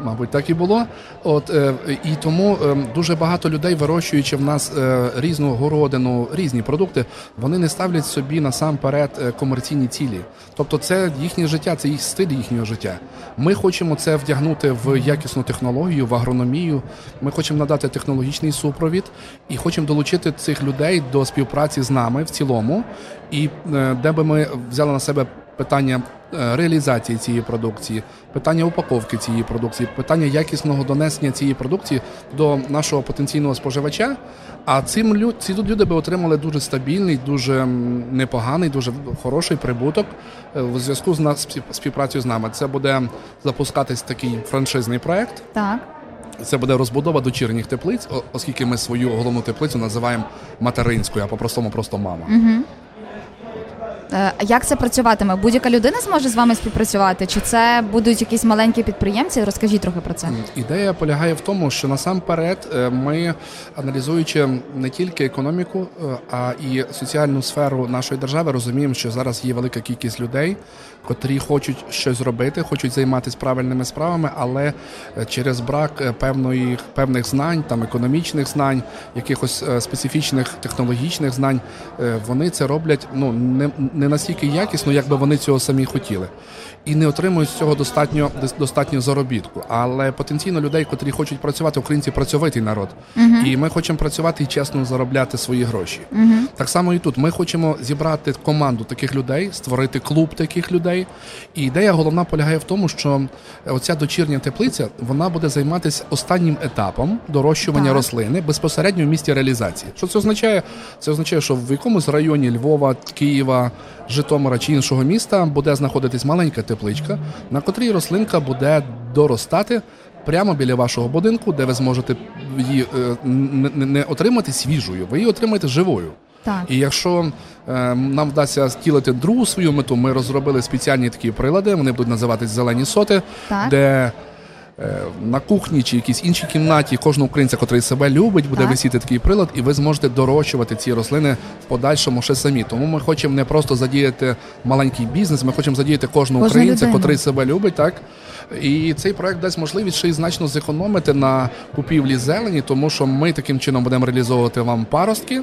Мабуть, 0.02 0.30
так 0.30 0.50
і 0.50 0.54
було. 0.54 0.84
От 1.24 1.50
е, 1.50 1.74
і 2.04 2.16
тому 2.22 2.58
е, 2.64 2.76
дуже 2.94 3.14
багато 3.14 3.50
людей, 3.50 3.74
вирощуючи 3.74 4.36
в 4.36 4.40
нас 4.40 4.72
е, 4.78 5.10
різну 5.16 5.54
городину, 5.54 6.28
різні 6.32 6.62
продукти, 6.62 7.04
вони 7.36 7.58
не 7.58 7.68
ставлять 7.68 8.06
собі 8.06 8.40
насамперед 8.40 9.34
комерційні 9.38 9.86
цілі. 9.86 10.20
Тобто, 10.56 10.78
це 10.78 11.12
їхнє 11.20 11.46
життя, 11.46 11.76
це 11.76 11.88
їх 11.88 12.02
стиль 12.02 12.28
їхнього 12.28 12.64
життя. 12.64 12.98
Ми 13.36 13.54
хочемо 13.54 13.94
це 13.94 14.16
вдягнути 14.16 14.76
в 14.84 15.00
якісну 15.00 15.42
технологію, 15.42 16.06
в 16.06 16.14
агрономію. 16.14 16.82
Ми 17.22 17.30
хочемо 17.30 17.58
надати 17.58 17.88
технологічний 17.88 18.52
супровід 18.52 19.04
і 19.48 19.56
хочемо 19.56 19.86
долучити 19.86 20.32
цих 20.32 20.62
людей 20.62 21.02
до 21.12 21.24
співпраці 21.24 21.82
з 21.82 21.90
нами 21.90 22.24
в 22.24 22.30
цілому, 22.30 22.84
і 23.30 23.48
де 24.02 24.12
би 24.12 24.24
ми 24.24 24.46
взяли 24.70 24.92
на 24.92 25.00
себе 25.00 25.26
питання 25.56 26.02
е, 26.34 26.56
реалізації 26.56 27.18
цієї 27.18 27.42
продукції, 27.42 28.02
питання 28.32 28.64
упаковки 28.64 29.16
цієї 29.16 29.42
продукції, 29.42 29.88
питання 29.96 30.26
якісного 30.26 30.84
донесення 30.84 31.30
цієї 31.30 31.54
продукції 31.54 32.00
до 32.36 32.60
нашого 32.68 33.02
потенційного 33.02 33.54
споживача. 33.54 34.16
А 34.64 34.82
цим 34.82 35.32
ці 35.38 35.54
тут 35.54 35.68
люди 35.68 35.84
би 35.84 35.96
отримали 35.96 36.36
дуже 36.36 36.60
стабільний, 36.60 37.20
дуже 37.26 37.66
непоганий, 38.12 38.68
дуже 38.68 38.92
хороший 39.22 39.56
прибуток 39.56 40.06
е, 40.56 40.62
в 40.62 40.78
зв'язку 40.78 41.14
з 41.14 41.20
нас 41.20 41.48
співпрацею 41.70 42.22
з 42.22 42.26
нами. 42.26 42.48
Це 42.52 42.66
буде 42.66 43.02
запускатись 43.44 44.02
такий 44.02 44.38
франшизний 44.46 44.98
проект. 44.98 45.42
Так. 45.52 45.80
Це 46.42 46.58
буде 46.58 46.76
розбудова 46.76 47.20
дочірніх 47.20 47.66
теплиць, 47.66 48.08
оскільки 48.32 48.66
ми 48.66 48.76
свою 48.76 49.10
головну 49.10 49.40
теплицю 49.40 49.78
називаємо 49.78 50.24
материнською, 50.60 51.24
а 51.24 51.28
по 51.28 51.36
простому 51.36 51.70
просто 51.70 51.98
мама. 51.98 52.26
Угу. 52.28 52.64
Е, 54.12 54.32
як 54.42 54.66
це 54.66 54.76
працюватиме? 54.76 55.36
Будь-яка 55.36 55.70
людина 55.70 56.00
зможе 56.00 56.28
з 56.28 56.34
вами 56.34 56.54
співпрацювати? 56.54 57.26
Чи 57.26 57.40
це 57.40 57.84
будуть 57.92 58.20
якісь 58.20 58.44
маленькі 58.44 58.82
підприємці? 58.82 59.44
Розкажіть 59.44 59.80
трохи 59.80 60.00
про 60.00 60.14
це. 60.14 60.28
Ідея 60.56 60.92
полягає 60.92 61.34
в 61.34 61.40
тому, 61.40 61.70
що 61.70 61.88
насамперед 61.88 62.68
е, 62.74 62.90
ми 62.90 63.34
аналізуючи 63.76 64.48
не 64.76 64.90
тільки 64.90 65.24
економіку, 65.24 65.86
е, 66.02 66.16
а 66.30 66.52
і 66.72 66.84
соціальну 66.92 67.42
сферу 67.42 67.88
нашої 67.88 68.20
держави, 68.20 68.52
розуміємо, 68.52 68.94
що 68.94 69.10
зараз 69.10 69.44
є 69.44 69.54
велика 69.54 69.80
кількість 69.80 70.20
людей, 70.20 70.56
котрі 71.06 71.38
хочуть 71.38 71.84
щось 71.90 72.20
робити, 72.20 72.62
хочуть 72.62 72.92
займатися 72.92 73.36
правильними 73.40 73.84
справами, 73.84 74.30
але 74.36 74.72
через 75.28 75.60
брак 75.60 76.14
певної 76.18 76.78
певних 76.94 77.26
знань, 77.26 77.64
там 77.68 77.82
економічних 77.82 78.48
знань, 78.48 78.82
якихось 79.16 79.64
специфічних 79.80 80.48
технологічних 80.48 81.32
знань, 81.32 81.60
вони 82.26 82.50
це 82.50 82.66
роблять 82.66 83.08
ну 83.14 83.32
не 83.32 83.70
не 83.94 84.08
настільки 84.08 84.46
якісно, 84.46 84.92
як 84.92 85.08
би 85.08 85.16
вони 85.16 85.36
цього 85.36 85.60
самі 85.60 85.84
хотіли, 85.84 86.26
і 86.84 86.94
не 86.94 87.06
отримують 87.06 87.48
з 87.48 87.58
цього 87.58 87.74
достатньо 87.74 88.30
достатньо 88.58 89.00
заробітку. 89.00 89.64
Але 89.68 90.12
потенційно 90.12 90.60
людей, 90.60 90.84
котрі 90.84 91.10
хочуть 91.10 91.38
працювати, 91.38 91.80
українці 91.80 92.10
працьовитий 92.10 92.62
народ, 92.62 92.88
uh 93.16 93.44
і 93.44 93.56
ми 93.56 93.68
хочемо 93.68 93.98
працювати 93.98 94.44
і 94.44 94.46
чесно 94.46 94.84
заробляти 94.84 95.38
свої 95.38 95.64
гроші. 95.64 96.00
uh 96.12 96.38
Так 96.56 96.68
само 96.68 96.94
і 96.94 96.98
тут 96.98 97.16
ми 97.18 97.30
хочемо 97.30 97.76
зібрати 97.80 98.32
команду 98.32 98.84
таких 98.84 99.14
людей, 99.14 99.50
створити 99.52 99.98
клуб 99.98 100.34
таких 100.34 100.72
людей. 100.72 100.93
І 101.54 101.62
ідея 101.62 101.92
головна 101.92 102.24
полягає 102.24 102.58
в 102.58 102.64
тому, 102.64 102.88
що 102.88 103.22
оця 103.66 103.94
дочірня 103.94 104.38
теплиця 104.38 104.88
вона 105.00 105.28
буде 105.28 105.48
займатися 105.48 106.04
останнім 106.10 106.56
етапом 106.62 107.18
дорощування 107.28 107.88
так. 107.88 107.94
рослини 107.94 108.40
безпосередньо 108.40 109.04
в 109.04 109.08
місті 109.08 109.32
реалізації. 109.32 109.92
Що 109.96 110.06
це 110.06 110.18
означає? 110.18 110.62
Це 110.98 111.10
означає, 111.10 111.42
що 111.42 111.54
в 111.54 111.70
якомусь 111.70 112.08
районі 112.08 112.50
Львова, 112.50 112.96
Києва, 113.14 113.70
Житомира 114.08 114.58
чи 114.58 114.72
іншого 114.72 115.02
міста 115.02 115.44
буде 115.44 115.76
знаходитись 115.76 116.24
маленька 116.24 116.62
тепличка, 116.62 117.18
на 117.50 117.60
котрій 117.60 117.90
рослинка 117.90 118.40
буде 118.40 118.82
доростати. 119.14 119.82
Прямо 120.24 120.54
біля 120.54 120.74
вашого 120.74 121.08
будинку, 121.08 121.52
де 121.52 121.64
ви 121.64 121.74
зможете 121.74 122.16
її 122.58 122.82
е, 122.82 123.16
не, 123.24 123.86
не 123.86 124.02
отримати 124.02 124.52
свіжою, 124.52 125.06
ви 125.10 125.18
її 125.18 125.30
отримаєте 125.30 125.68
живою. 125.68 126.12
Так. 126.44 126.64
І 126.68 126.78
якщо 126.78 127.32
е, 127.68 127.94
нам 127.94 128.30
вдасться 128.30 128.70
стілити 128.70 129.12
другу 129.12 129.46
свою 129.46 129.72
мету, 129.72 129.96
ми 129.96 130.12
розробили 130.12 130.62
спеціальні 130.62 131.10
такі 131.10 131.30
прилади. 131.30 131.74
Вони 131.74 131.92
будуть 131.92 132.08
називатись 132.08 132.50
зелені 132.50 132.84
соти, 132.84 133.22
так. 133.48 133.68
де 133.68 134.12
Е, 134.80 135.02
на 135.22 135.40
кухні 135.40 135.82
чи 135.82 135.96
якійсь 135.96 136.24
іншій 136.24 136.46
кімнаті 136.46 136.96
кожного 136.96 137.26
українця, 137.26 137.56
котрий 137.56 137.80
себе 137.80 138.10
любить, 138.10 138.48
буде 138.48 138.60
так. 138.60 138.70
висіти 138.70 138.98
такий 138.98 139.18
прилад, 139.18 139.48
і 139.54 139.60
ви 139.60 139.74
зможете 139.74 140.08
дорощувати 140.08 140.76
ці 140.76 140.92
рослини 140.92 141.36
в 141.62 141.64
подальшому 141.64 142.22
ще 142.22 142.34
самі. 142.34 142.64
Тому 142.68 142.86
ми 142.86 143.00
хочемо 143.00 143.34
не 143.34 143.44
просто 143.44 143.76
задіяти 143.76 144.36
маленький 144.64 145.06
бізнес, 145.06 145.44
ми 145.44 145.52
хочемо 145.52 145.76
задіяти 145.76 146.06
кожного 146.06 146.44
Кожна 146.44 146.60
українця, 146.60 146.84
людина. 146.84 146.98
котрий 146.98 147.16
себе 147.16 147.44
любить, 147.44 147.74
так. 147.74 147.94
І 148.60 148.94
цей 148.94 149.12
проект 149.12 149.40
дасть 149.40 149.58
можливість 149.58 149.96
ще 149.96 150.08
й 150.08 150.12
значно 150.12 150.48
зекономити 150.48 151.12
на 151.12 151.48
купівлі 151.76 152.16
зелені, 152.16 152.60
тому 152.60 152.90
що 152.90 153.06
ми 153.06 153.32
таким 153.32 153.58
чином 153.58 153.84
будемо 153.84 154.06
реалізовувати 154.06 154.60
вам 154.60 154.86
паростки 154.90 155.42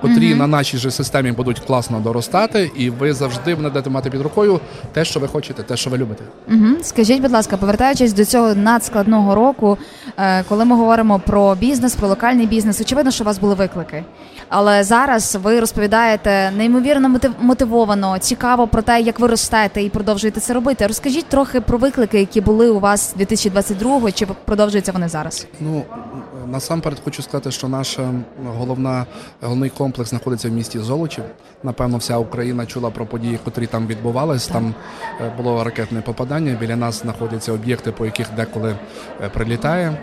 котрі 0.00 0.32
mm-hmm. 0.32 0.36
на 0.36 0.46
нашій 0.46 0.78
же 0.78 0.90
системі 0.90 1.32
будуть 1.32 1.60
класно 1.60 2.00
доростати, 2.00 2.70
і 2.76 2.90
ви 2.90 3.12
завжди 3.12 3.54
будете 3.54 3.90
мати 3.90 4.10
під 4.10 4.20
рукою 4.20 4.60
те, 4.92 5.04
що 5.04 5.20
ви 5.20 5.28
хочете, 5.28 5.62
те, 5.62 5.76
що 5.76 5.90
ви 5.90 5.98
любите. 5.98 6.24
Mm-hmm. 6.50 6.82
Скажіть, 6.82 7.22
будь 7.22 7.32
ласка, 7.32 7.56
повертаючись 7.56 8.12
до 8.12 8.24
цього 8.24 8.54
надскладного 8.54 9.34
року, 9.34 9.78
е, 10.16 10.42
коли 10.48 10.64
ми 10.64 10.76
говоримо 10.76 11.18
про 11.18 11.54
бізнес, 11.54 11.94
про 11.94 12.08
локальний 12.08 12.46
бізнес, 12.46 12.80
очевидно, 12.80 13.10
що 13.10 13.24
у 13.24 13.26
вас 13.26 13.38
були 13.38 13.54
виклики. 13.54 14.04
Але 14.48 14.84
зараз 14.84 15.38
ви 15.42 15.60
розповідаєте 15.60 16.50
неймовірно 16.56 17.20
мотивовано, 17.40 18.18
цікаво 18.18 18.66
про 18.66 18.82
те, 18.82 19.00
як 19.00 19.20
ви 19.20 19.28
ростете 19.28 19.82
і 19.82 19.90
продовжуєте 19.90 20.40
це 20.40 20.52
робити. 20.52 20.86
Розкажіть 20.86 21.26
трохи 21.26 21.60
про 21.60 21.78
виклики, 21.78 22.18
які 22.18 22.40
були 22.40 22.70
у 22.70 22.80
вас 22.80 23.14
2022 23.16 24.12
чи 24.12 24.26
продовжуються 24.44 24.92
вони 24.92 25.08
зараз? 25.08 25.46
Ну 25.60 25.84
насамперед 26.50 27.00
хочу 27.04 27.22
сказати, 27.22 27.50
що 27.50 27.68
наша 27.68 28.14
головна 28.46 29.06
головний 29.40 29.70
комплекс 29.70 30.10
знаходиться 30.10 30.48
в 30.48 30.52
місті 30.52 30.78
Золочів. 30.78 31.24
Напевно, 31.62 31.98
вся 31.98 32.18
Україна 32.18 32.66
чула 32.66 32.90
про 32.90 33.06
події, 33.06 33.38
котрі 33.44 33.66
там 33.66 33.86
відбувались. 33.86 34.46
Там 34.46 34.74
е, 35.20 35.32
було 35.36 35.64
ракетне 35.64 36.00
попадання. 36.00 36.56
Біля 36.60 36.76
нас 36.76 37.00
знаходяться 37.02 37.52
об'єкти, 37.52 37.92
по 37.92 38.04
яких 38.04 38.26
деколи 38.36 38.76
е, 39.22 39.28
прилітає. 39.28 39.98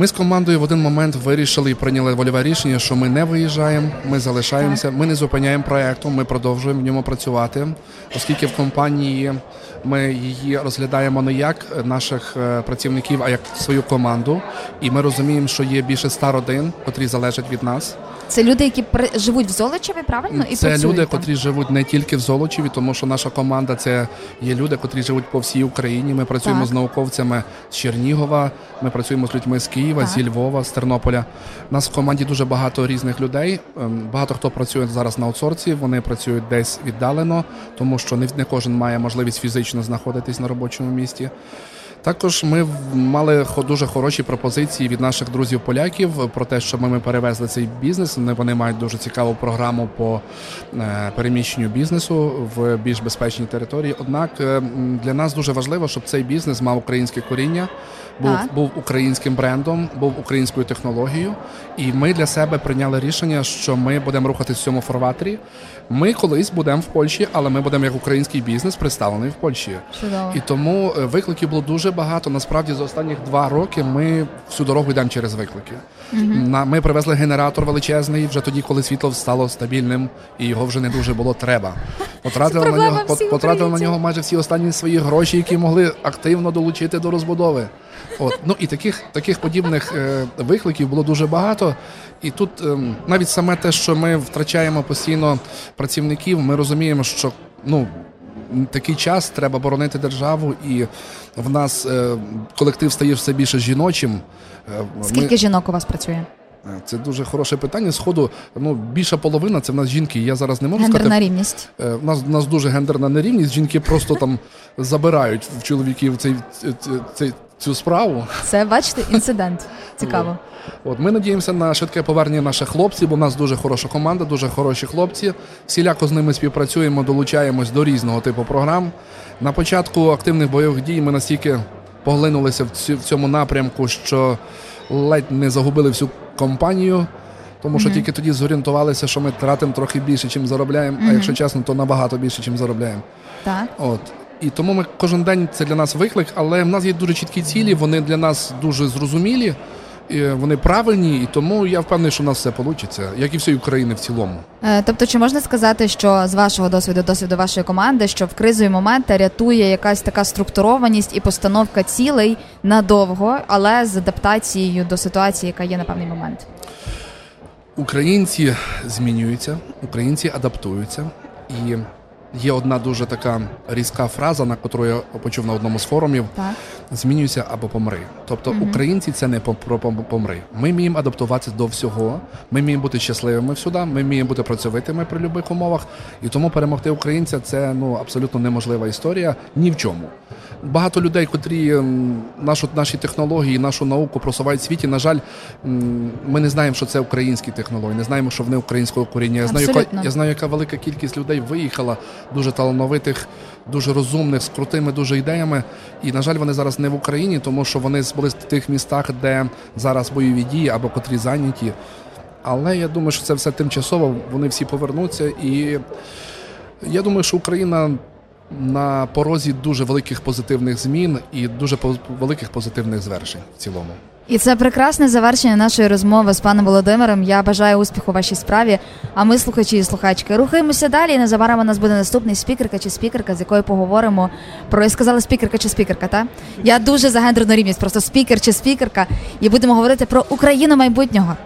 Ми 0.00 0.06
з 0.06 0.12
командою 0.12 0.60
в 0.60 0.62
один 0.62 0.78
момент 0.82 1.16
вирішили 1.16 1.70
і 1.70 1.74
прийняли 1.74 2.14
вольове 2.14 2.42
рішення, 2.42 2.78
що 2.78 2.96
ми 2.96 3.08
не 3.08 3.24
виїжджаємо, 3.24 3.88
ми 4.04 4.20
залишаємося, 4.20 4.90
ми 4.90 5.06
не 5.06 5.14
зупиняємо 5.14 5.64
проекту, 5.64 6.10
ми 6.10 6.24
продовжуємо 6.24 6.80
в 6.80 6.84
ньому 6.84 7.02
працювати, 7.02 7.68
оскільки 8.16 8.46
в 8.46 8.56
компанії 8.56 9.32
ми 9.84 10.12
її 10.12 10.58
розглядаємо 10.58 11.22
не 11.22 11.32
як 11.32 11.66
наших 11.84 12.36
е, 12.36 12.62
працівників, 12.62 13.22
а 13.22 13.28
як 13.28 13.40
свою 13.56 13.82
команду. 13.82 14.42
І 14.80 14.90
ми 14.90 15.00
розуміємо, 15.00 15.48
що 15.48 15.62
є 15.62 15.82
більше 15.82 16.06
ста 16.06 16.32
родин, 16.32 16.72
котрі 16.84 17.06
залежать 17.06 17.50
від 17.52 17.62
нас. 17.62 17.96
Це 18.28 18.44
люди, 18.44 18.64
які 18.64 18.84
живуть 19.14 19.46
в 19.46 19.50
Золочеві, 19.50 20.02
правильно? 20.06 20.44
І 20.50 20.56
Це 20.56 20.78
люди, 20.78 21.06
там. 21.06 21.06
котрі 21.06 21.36
живуть 21.36 21.70
не 21.70 21.84
тільки 21.84 22.16
в 22.16 22.20
Золочеві, 22.20 22.70
тому 22.74 22.94
що 22.94 23.06
наша 23.06 23.30
команда 23.30 23.74
це 23.74 24.08
є 24.42 24.54
люди, 24.54 24.76
котрі 24.76 25.02
живуть 25.02 25.24
по 25.30 25.38
всій 25.38 25.64
Україні. 25.64 26.14
Ми 26.14 26.24
працюємо 26.24 26.60
так. 26.60 26.68
з 26.68 26.72
науковцями 26.72 27.42
з 27.70 27.76
Чернігова, 27.76 28.50
ми 28.82 28.90
працюємо 28.90 29.26
з 29.26 29.34
людьми 29.34 29.60
з 29.60 29.68
Києва, 29.68 30.02
так. 30.02 30.10
зі 30.10 30.28
Львова, 30.28 30.64
з 30.64 30.70
Тернополя. 30.70 31.24
У 31.70 31.74
Нас 31.74 31.90
в 31.90 31.94
команді 31.94 32.24
дуже 32.24 32.44
багато 32.44 32.86
різних 32.86 33.20
людей. 33.20 33.60
Ем, 33.76 34.08
багато 34.12 34.34
хто 34.34 34.50
працює 34.50 34.86
зараз 34.86 35.18
на 35.18 35.26
аутсорсі, 35.26 35.74
вони 35.74 36.00
працюють 36.00 36.44
десь 36.50 36.80
віддалено, 36.86 37.44
тому 37.78 37.98
що 37.98 38.16
не 38.16 38.44
кожен 38.50 38.74
має 38.74 38.98
можливість 38.98 39.40
фізично 39.40 39.82
знаходитись 39.82 40.40
на 40.40 40.48
робочому 40.48 40.90
місці. 40.90 41.30
Також 42.02 42.44
ми 42.44 42.66
мали 42.94 43.46
дуже 43.68 43.86
хороші 43.86 44.22
пропозиції 44.22 44.88
від 44.88 45.00
наших 45.00 45.30
друзів-поляків 45.30 46.10
про 46.34 46.44
те, 46.44 46.60
що 46.60 46.78
ми 46.78 47.00
перевезли 47.00 47.48
цей 47.48 47.68
бізнес. 47.80 48.18
Вони 48.36 48.54
мають 48.54 48.78
дуже 48.78 48.98
цікаву 48.98 49.36
програму 49.40 49.88
по 49.96 50.20
е, 50.74 51.12
переміщенню 51.16 51.68
бізнесу 51.68 52.32
в 52.56 52.76
більш 52.76 53.00
безпечній 53.00 53.46
території. 53.46 53.94
Однак 53.98 54.30
е, 54.40 54.62
для 55.04 55.14
нас 55.14 55.34
дуже 55.34 55.52
важливо, 55.52 55.88
щоб 55.88 56.02
цей 56.04 56.22
бізнес 56.22 56.62
мав 56.62 56.76
українське 56.76 57.20
коріння 57.20 57.68
був 58.20 58.38
був 58.54 58.70
українським 58.76 59.34
брендом, 59.34 59.88
був 60.00 60.14
українською 60.20 60.66
технологією, 60.66 61.34
і 61.76 61.92
ми 61.92 62.14
для 62.14 62.26
себе 62.26 62.58
прийняли 62.58 63.00
рішення, 63.00 63.44
що 63.44 63.76
ми 63.76 63.98
будемо 64.00 64.28
рухатись 64.28 64.58
в 64.58 64.62
цьому 64.62 64.80
форваторі. 64.80 65.38
Ми 65.90 66.12
колись 66.12 66.50
будемо 66.50 66.80
в 66.80 66.84
Польщі, 66.84 67.28
але 67.32 67.50
ми 67.50 67.60
будемо 67.60 67.84
як 67.84 67.94
український 67.94 68.40
бізнес 68.40 68.76
представлений 68.76 69.30
в 69.30 69.34
Польщі. 69.34 69.72
Чудово. 70.00 70.32
І 70.34 70.40
тому 70.40 70.92
е, 70.98 71.04
викликів 71.04 71.50
було 71.50 71.62
дуже 71.62 71.90
багато. 71.90 72.30
Насправді 72.30 72.72
за 72.72 72.84
останніх 72.84 73.18
два 73.26 73.48
роки 73.48 73.84
ми 73.84 74.26
всю 74.50 74.66
дорогу 74.66 74.90
йдемо 74.90 75.08
через 75.08 75.34
виклики. 75.34 75.72
Угу. 76.12 76.22
Ми 76.66 76.80
привезли 76.80 77.14
генератор 77.14 77.64
величезний 77.64 78.26
вже 78.26 78.40
тоді, 78.40 78.62
коли 78.62 78.82
світло 78.82 79.12
стало 79.12 79.48
стабільним, 79.48 80.08
і 80.38 80.46
його 80.46 80.66
вже 80.66 80.80
не 80.80 80.88
дуже 80.88 81.14
було 81.14 81.34
треба. 81.34 81.74
Потратили 82.22 82.70
на 82.70 82.76
нього 82.76 83.16
потратили 83.30 83.70
на 83.70 83.78
нього 83.78 83.98
майже 83.98 84.20
всі 84.20 84.36
останні 84.36 84.72
свої 84.72 84.98
гроші, 84.98 85.36
які 85.36 85.56
могли 85.58 85.92
активно 86.02 86.50
долучити 86.50 86.98
до 86.98 87.10
розбудови. 87.10 87.68
От 88.18 88.38
ну 88.46 88.56
і 88.58 88.66
таких 88.66 89.02
таких 89.12 89.38
подібних 89.38 89.92
е, 89.96 90.26
викликів 90.38 90.88
було 90.88 91.02
дуже 91.02 91.26
багато. 91.26 91.76
І 92.22 92.30
тут 92.30 92.50
е, 92.60 92.78
навіть 93.06 93.28
саме 93.28 93.56
те, 93.56 93.72
що 93.72 93.96
ми 93.96 94.16
втрачаємо 94.16 94.82
постійно 94.82 95.38
працівників, 95.76 96.40
ми 96.40 96.56
розуміємо, 96.56 97.04
що 97.04 97.32
ну. 97.64 97.88
Такий 98.70 98.94
час 98.94 99.30
треба 99.30 99.58
боронити 99.58 99.98
державу, 99.98 100.54
і 100.68 100.86
в 101.36 101.50
нас 101.50 101.86
е, 101.86 102.16
колектив 102.58 102.92
стає 102.92 103.14
все 103.14 103.32
більше 103.32 103.58
жіночим. 103.58 104.20
Е, 104.78 104.84
Скільки 105.02 105.30
ми... 105.30 105.36
жінок 105.36 105.68
у 105.68 105.72
вас 105.72 105.84
працює? 105.84 106.24
Е, 106.66 106.80
це 106.84 106.98
дуже 106.98 107.24
хороше 107.24 107.56
питання. 107.56 107.92
Сходу 107.92 108.30
ну 108.56 108.74
більша 108.74 109.16
половина 109.16 109.60
це 109.60 109.72
в 109.72 109.74
нас 109.74 109.88
жінки. 109.88 110.20
Я 110.20 110.36
зараз 110.36 110.62
не 110.62 110.68
можу 110.68 110.82
гендерна 110.82 111.06
сказати. 111.06 111.24
рівність. 111.24 111.68
Е, 111.80 111.94
в 111.94 112.04
нас 112.04 112.22
в 112.22 112.30
нас 112.30 112.46
дуже 112.46 112.68
гендерна 112.68 113.08
нерівність. 113.08 113.52
Жінки 113.52 113.80
просто 113.80 114.14
там 114.14 114.38
забирають 114.78 115.48
в 115.58 115.62
чоловіків 115.62 116.16
цей 116.16 116.34
цей 117.14 117.32
цю 117.58 117.74
справу. 117.74 118.26
Це 118.44 118.64
бачите, 118.64 119.02
інцидент. 119.10 119.66
Цікаво. 119.96 120.38
От 120.84 120.98
ми 120.98 121.12
надіємося 121.12 121.52
на 121.52 121.74
швидке 121.74 122.02
повернення 122.02 122.42
наших 122.42 122.68
хлопців, 122.68 123.08
бо 123.08 123.14
в 123.14 123.18
нас 123.18 123.36
дуже 123.36 123.56
хороша 123.56 123.88
команда, 123.88 124.24
дуже 124.24 124.48
хороші 124.48 124.86
хлопці. 124.86 125.34
Всіляко 125.66 126.06
з 126.06 126.12
ними 126.12 126.32
співпрацюємо, 126.32 127.02
долучаємось 127.02 127.70
до 127.70 127.84
різного 127.84 128.20
типу 128.20 128.44
програм. 128.44 128.90
На 129.40 129.52
початку 129.52 130.10
активних 130.10 130.50
бойових 130.50 130.84
дій 130.84 131.00
ми 131.00 131.12
настільки 131.12 131.60
поглинулися 132.04 132.64
в 132.88 132.98
цьому 133.04 133.28
напрямку, 133.28 133.88
що 133.88 134.38
ледь 134.90 135.30
не 135.30 135.50
загубили 135.50 135.88
всю 135.88 136.10
компанію. 136.36 137.06
Тому 137.62 137.78
що 137.78 137.88
mm-hmm. 137.88 137.92
тільки 137.92 138.12
тоді 138.12 138.32
зорієнтувалися, 138.32 139.06
що 139.06 139.20
ми 139.20 139.32
тратимо 139.40 139.72
трохи 139.72 140.00
більше, 140.00 140.28
чим 140.28 140.46
заробляємо. 140.46 140.98
Mm-hmm. 140.98 141.10
А 141.10 141.12
якщо 141.12 141.32
чесно, 141.32 141.62
то 141.62 141.74
набагато 141.74 142.16
більше, 142.18 142.42
чим 142.42 142.58
заробляємо. 142.58 143.02
Так. 143.44 143.68
От 143.78 144.00
і 144.40 144.50
тому 144.50 144.72
ми 144.72 144.86
кожен 144.96 145.22
день 145.22 145.48
це 145.52 145.64
для 145.64 145.74
нас 145.74 145.94
виклик, 145.94 146.26
але 146.34 146.62
в 146.62 146.66
нас 146.66 146.84
є 146.84 146.92
дуже 146.92 147.14
чіткі 147.14 147.42
цілі, 147.42 147.74
вони 147.74 148.00
для 148.00 148.16
нас 148.16 148.52
дуже 148.62 148.88
зрозумілі. 148.88 149.54
вони 150.32 150.56
правильні, 150.56 151.22
і 151.22 151.28
тому 151.32 151.66
я 151.66 151.80
впевнений, 151.80 152.10
що 152.10 152.22
у 152.22 152.26
нас 152.26 152.38
все 152.38 152.52
вийде, 152.58 153.10
як 153.18 153.34
і 153.34 153.36
всієї 153.36 153.58
України 153.58 153.94
в 153.94 153.98
цілому. 153.98 154.40
Е, 154.62 154.82
тобто, 154.82 155.06
чи 155.06 155.18
можна 155.18 155.40
сказати, 155.40 155.88
що 155.88 156.22
з 156.26 156.34
вашого 156.34 156.68
досвіду, 156.68 157.02
досвіду 157.02 157.36
вашої 157.36 157.64
команди, 157.64 158.08
що 158.08 158.26
в 158.26 158.34
кризові 158.34 158.68
моменти 158.68 159.16
рятує 159.16 159.70
якась 159.70 160.00
така 160.00 160.24
структурованість 160.24 161.16
і 161.16 161.20
постановка 161.20 161.82
цілей 161.82 162.36
надовго, 162.62 163.38
але 163.46 163.86
з 163.86 163.96
адаптацією 163.96 164.84
до 164.84 164.96
ситуації, 164.96 165.48
яка 165.48 165.64
є 165.64 165.78
на 165.78 165.84
певний 165.84 166.06
момент? 166.06 166.46
Українці 167.76 168.56
змінюються, 168.86 169.58
українці 169.82 170.32
адаптуються 170.34 171.10
і. 171.66 171.76
Є 172.34 172.52
одна 172.52 172.78
дуже 172.78 173.06
така 173.06 173.40
різка 173.68 174.08
фраза, 174.08 174.44
на 174.44 174.56
яку 174.62 174.86
я 174.86 174.96
почув 175.22 175.46
на 175.46 175.52
одному 175.52 175.78
з 175.78 175.84
форумів: 175.84 176.24
так. 176.34 176.52
змінюйся 176.90 177.44
або 177.50 177.68
помри. 177.68 177.98
Тобто 178.26 178.50
угу. 178.50 178.66
українці 178.68 179.12
це 179.12 179.28
не 179.28 179.40
про 179.40 179.78
помри. 179.78 180.42
Ми 180.60 180.72
вміємо 180.72 180.98
адаптуватися 180.98 181.50
до 181.50 181.66
всього. 181.66 182.20
Ми 182.50 182.60
вміємо 182.60 182.82
бути 182.82 182.98
щасливими 182.98 183.54
всюди. 183.54 183.84
Ми 183.84 184.02
вміємо 184.02 184.28
бути 184.28 184.42
працьовитими 184.42 185.04
при 185.04 185.18
будь-яких 185.18 185.50
умовах. 185.50 185.86
І 186.22 186.28
тому 186.28 186.50
перемогти 186.50 186.90
українця 186.90 187.40
це 187.40 187.74
ну 187.74 187.94
абсолютно 187.94 188.40
неможлива 188.40 188.88
історія 188.88 189.36
ні 189.56 189.70
в 189.70 189.76
чому. 189.76 190.08
Багато 190.62 191.00
людей, 191.00 191.26
котрі 191.26 191.76
ем, 191.76 192.22
нашу 192.38 192.68
наші 192.74 192.96
технології, 192.96 193.58
нашу 193.58 193.84
науку 193.84 194.20
просувають 194.20 194.60
в 194.60 194.64
світі. 194.64 194.86
На 194.86 194.98
жаль, 194.98 195.18
ми 196.26 196.40
не 196.40 196.48
знаємо, 196.48 196.74
що 196.74 196.86
це 196.86 197.00
українські 197.00 197.50
технології, 197.50 197.98
не 197.98 198.04
знаємо, 198.04 198.30
що 198.30 198.44
вони 198.44 198.56
українського 198.56 199.06
коріння. 199.06 199.40
Я 199.40 199.46
знаю, 199.46 199.66
яка 199.66 200.02
я 200.04 200.10
знаю, 200.10 200.28
яка 200.28 200.46
велика 200.46 200.76
кількість 200.76 201.16
людей 201.16 201.40
виїхала 201.40 201.96
дуже 202.34 202.52
талановитих, 202.52 203.28
дуже 203.72 203.92
розумних, 203.92 204.42
з 204.42 204.48
крутими 204.48 204.92
дуже 204.92 205.18
ідеями. 205.18 205.62
І, 206.02 206.12
на 206.12 206.22
жаль, 206.22 206.34
вони 206.34 206.52
зараз 206.52 206.78
не 206.78 206.88
в 206.88 206.94
Україні, 206.94 207.38
тому 207.38 207.64
що 207.64 207.78
вони 207.78 208.02
були 208.16 208.28
в 208.28 208.32
тих 208.32 208.68
містах, 208.68 209.10
де 209.22 209.46
зараз 209.76 210.10
бойові 210.10 210.42
дії 210.42 210.68
або 210.68 210.88
котрі 210.88 211.16
зайняті. 211.16 211.72
Але 212.42 212.76
я 212.76 212.88
думаю, 212.88 213.10
що 213.10 213.22
це 213.22 213.34
все 213.34 213.50
тимчасово. 213.50 214.14
Вони 214.32 214.48
всі 214.48 214.64
повернуться. 214.64 215.32
І 215.42 215.78
я 216.82 217.02
думаю, 217.02 217.22
що 217.22 217.36
Україна. 217.36 217.90
На 218.60 219.06
порозі 219.06 219.52
дуже 219.52 219.84
великих 219.84 220.20
позитивних 220.20 220.78
змін 220.78 221.18
і 221.32 221.48
дуже 221.48 221.78
великих 222.20 222.50
позитивних 222.50 223.00
звершень 223.00 223.40
в 223.56 223.58
цілому. 223.58 223.90
І 224.28 224.38
це 224.38 224.56
прекрасне 224.56 225.08
завершення 225.08 225.56
нашої 225.56 225.88
розмови 225.88 226.32
з 226.32 226.40
паном 226.40 226.64
Володимиром. 226.64 227.22
Я 227.22 227.42
бажаю 227.42 227.76
успіху 227.76 228.12
вашій 228.12 228.34
справі. 228.34 228.78
А 229.14 229.24
ми, 229.24 229.38
слухачі 229.38 229.76
і 229.76 229.84
слухачки, 229.84 230.36
рухаємося 230.36 230.88
далі. 230.88 231.12
І 231.12 231.18
Незабаром 231.18 231.60
у 231.60 231.64
нас 231.64 231.78
буде 231.78 231.94
наступний 231.94 232.34
спікерка 232.34 232.78
чи 232.78 232.90
спікерка, 232.90 233.34
з 233.34 233.40
якою 233.40 233.62
поговоримо 233.62 234.30
про 234.70 234.82
я 234.82 234.90
сказала 234.90 235.20
спікерка 235.20 235.58
чи 235.58 235.68
спікерка. 235.68 236.06
Та 236.06 236.26
я 236.64 236.78
дуже 236.78 237.10
за 237.10 237.20
гендерну 237.20 237.54
рівність, 237.54 237.80
просто 237.80 238.00
спікер 238.00 238.40
чи 238.40 238.52
спікерка, 238.52 239.06
і 239.40 239.48
будемо 239.48 239.74
говорити 239.74 240.06
про 240.06 240.24
Україну 240.28 240.76
майбутнього. 240.76 241.36